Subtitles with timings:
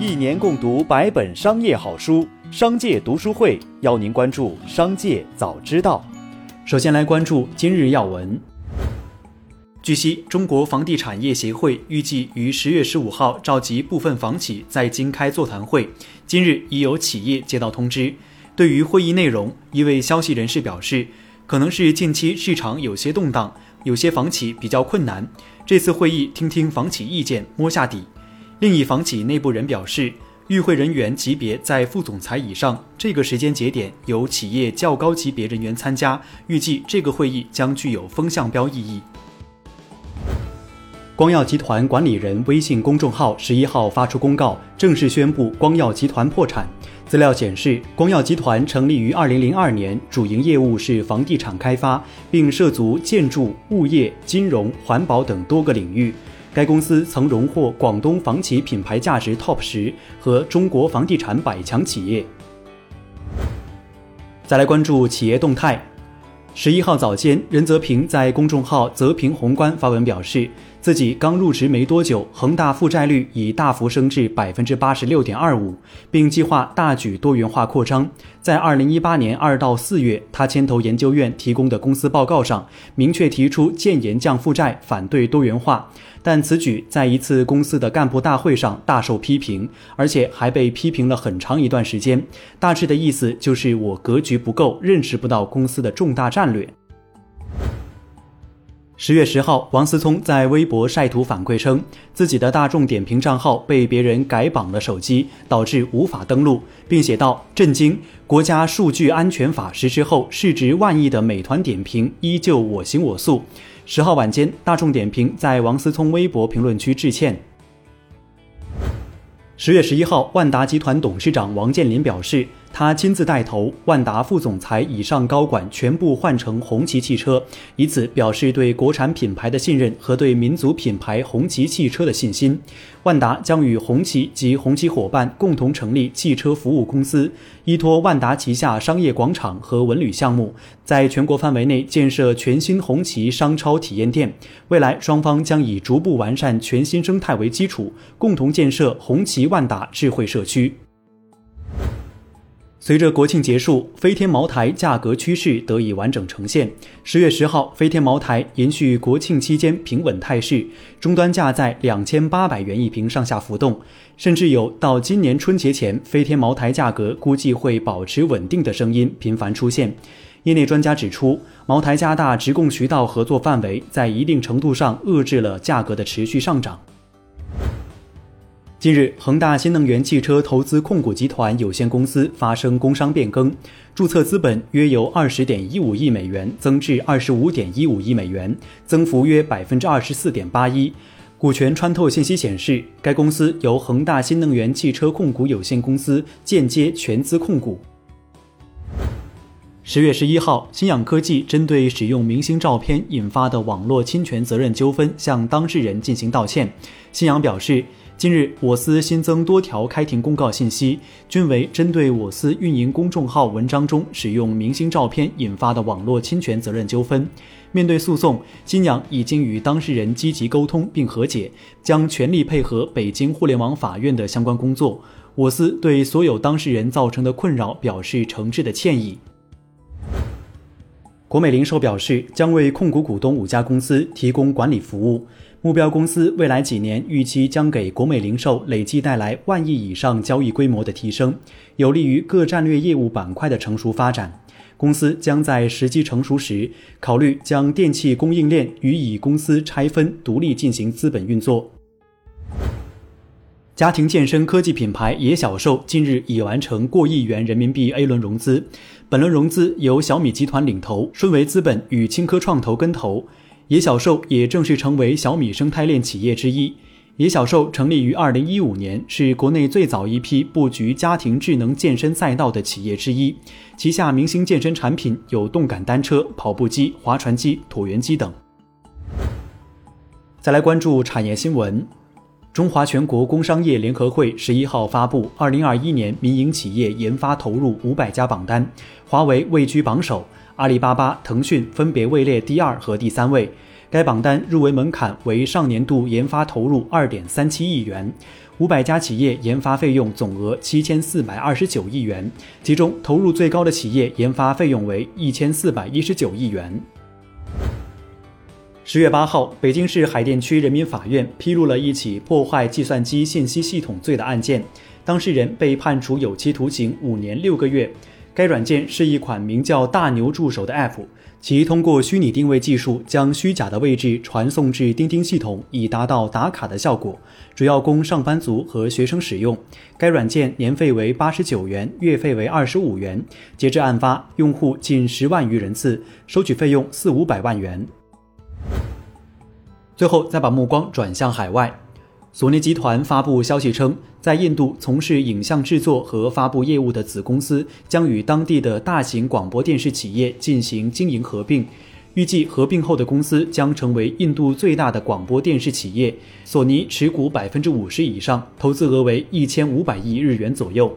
[0.00, 6.02] 一年共读百本商业好书，商界读书会邀您关注商界早知道。
[6.64, 8.40] 首先来关注今日要闻。
[9.82, 15.90] 据悉，中国房地产业协会预计于十月十五号召集部分房企在京开座谈会。
[16.26, 18.14] 今日已有企业接到通知。
[18.56, 21.08] 对于会议内容，一位消息人士表示，
[21.46, 23.54] 可能是近期市场有些动荡，
[23.84, 25.30] 有些房企比较困难。
[25.66, 28.04] 这次会议听听房企意见，摸下底。
[28.60, 30.12] 另一房企内部人表示，
[30.48, 39.00] 与会人员级别在副总裁以上，这个时间节点有企业较高级别人员参加，预计这个会议将具有风向标意义。
[41.16, 46.68] 光耀集团管理人微信公众号十一号发出公告，正式宣布光耀集团破产。
[47.06, 56.14] 资料显示，光耀集团成立于二零零二年，主营业务是房地产开发，并涉足建筑、物业、金融、环保等多个领域。
[56.52, 62.24] 该公司曾荣获广东房企品牌价值 TOP 十和中国房地产百强企业。
[64.46, 65.80] 再来关注企业动态。
[66.52, 75.74] 十一号早间，任泽平在公众号“泽平宏观”发文表示，自己刚入职没多久，恒大负债率已大幅升至百分之八十六点二五，
[76.10, 78.08] 并计划大举多元化扩张。
[78.40, 85.90] 在二零一八年二到四月，他牵头研究院提供的公司报告上，明确提出建言降负债，反对多元化。
[86.22, 92.22] 但此举在一次公司的干部大会上大受批评，而且还被批评了很长一段时间。
[92.58, 96.66] 大致的意思就是我格局不够，认识不到公司的重大战略。
[99.02, 107.98] 十月十号，王思聪在微博晒图反馈称，自己的大众点评账号被别人改绑了手机，导致无法登录，并写道：“震惊！
[108.26, 113.42] 国家数据安全法实施后，市值万亿的美团点评依旧我行我素。”
[113.86, 117.40] 十号晚间，大众点评在王思聪微博评论区致歉。
[119.56, 122.46] 十月十一号，万达集团董事长王健林表示。
[122.72, 127.42] 他亲自带头，万达副总裁以上高管全部换成红旗汽车，
[127.76, 132.58] 以此表示对国产品牌的信任和对民族品牌红旗汽车的信心。
[133.02, 137.30] 万达将与红旗及红旗伙伴共同成立汽车服务公司，
[137.64, 144.32] 依托万达旗下商业广场和文旅项目，在全国范围内建设全新红旗商超体验店。
[144.68, 150.74] 未来，双方将以逐步完善全新生态为基础，共同建设红旗万达智慧社区。
[152.82, 156.70] 随着国庆结束，飞天茅台价格趋势得以完整呈现。
[157.04, 160.66] 十月十号，飞天茅台延续国庆期间平稳态势，
[160.98, 163.78] 终端价在两千八百元一瓶上下浮动，
[164.16, 169.94] 甚至有到今年春节前飞天茅台价格估计会保持稳定的声音频繁出现。
[170.44, 176.80] 业内专家指出，茅台加大直供渠道合作范围，在一定程度上遏制了价格的持续上涨。
[178.80, 183.54] 近日，恒大新能源汽车投资控股集团有限公司发生工商变更，
[183.94, 190.90] 注册资本约由二十点一五亿美元增至二十五点一五亿美元，增幅约百分之二十四点八一。
[191.36, 197.78] 股权穿透信息显示，该公司由恒大新能源汽车控股有限公司间接全资控股。
[199.82, 206.72] 十月十一号，新氧科技针对使用明星照片引发的网络侵权责任纠纷向当事人进行道歉。
[207.12, 207.84] 新氧表示。
[208.20, 217.26] 近日，我司新增多条开庭公告信息，均为针对我司运营公众号文章中使用明星照片引发的网络侵权责任纠纷。
[217.72, 221.50] 面对诉讼，新氧已经与当事人积极沟通并和解，
[221.82, 225.00] 将全力配合北京互联网法院的相关工作。
[225.34, 229.16] 我司对所有当事人造成的困扰表示诚挚的歉意。
[231.30, 235.24] 国美零售表示，将为控股股东五家公司提供管理服务。
[235.62, 241.32] 目标公司未来几年预期将给国美零售累计带来万亿以上交易规模的提升，
[241.76, 244.40] 有利于各战略业务板块的成熟发展。
[244.76, 246.68] 公司将在时机成熟时，
[246.98, 251.70] 考虑将电器供应链与乙公司拆分独立进行资本运作。
[253.80, 258.62] 家庭健身科技品牌野小兽近日已完成过亿元人民币 A 轮融资，
[259.08, 263.26] 本轮融资由小米集团领投，顺为资本与青科创投跟投。
[263.68, 266.76] 野小兽也正式成为小米生态链企业之一。
[267.16, 273.34] 野小兽成立于二零一五年，是国内最早一批布局家庭智能健身赛道的企业之一。
[273.78, 278.30] 旗下明星健身产品有动感单车、跑步机、划船机、椭圆机等。
[280.38, 281.86] 再来关注产业新闻，
[282.52, 288.68] 中华全国工商业联合会十一号发布二零二一年民营企业研发投入五百家榜单，
[289.06, 290.26] 华为位居榜首。
[290.56, 293.48] 阿里巴巴、腾讯分别位列第二和第三位。
[293.88, 298.12] 该榜单入围门槛为上年度研发投入二点三七亿元，
[298.58, 302.28] 五百家企业研发费用总额七千四百二十九亿元，
[302.64, 306.80] 其中投入最高的企业研发费用为一千四百一十九亿元。
[308.92, 314.64] 十月八号，北京市海淀区人民法院披露了一起破坏计算机信息系统罪的案件，
[315.04, 317.88] 当事人被判处有期徒刑五年六个月。
[318.34, 321.06] 该软件是一款名叫“大牛助手”的 App，
[321.40, 327.16] 其通过虚拟定位技术将虚假的位置传送至钉钉系统，以达到打卡的效果，
[327.54, 329.56] 主要供上班族和学生使用。
[329.96, 333.24] 该软件年费为八十九元，月费为二十五元。
[333.56, 337.86] 截至案发，用户近十万余人次，收取费用四五百万元。
[340.00, 341.78] 最后，再把目光转向海外。
[342.32, 351.66] 索尼集团发布消息称，在印度从事影像制作和发布业务的子公司将与当地的大型广播电视企业进行经营合并。
[352.14, 356.14] 预计合并后的公司将成为印度最大的广播电视企业。
[356.46, 360.96] 索尼持股百分之五十以上，投资额为一千五百亿日元左右。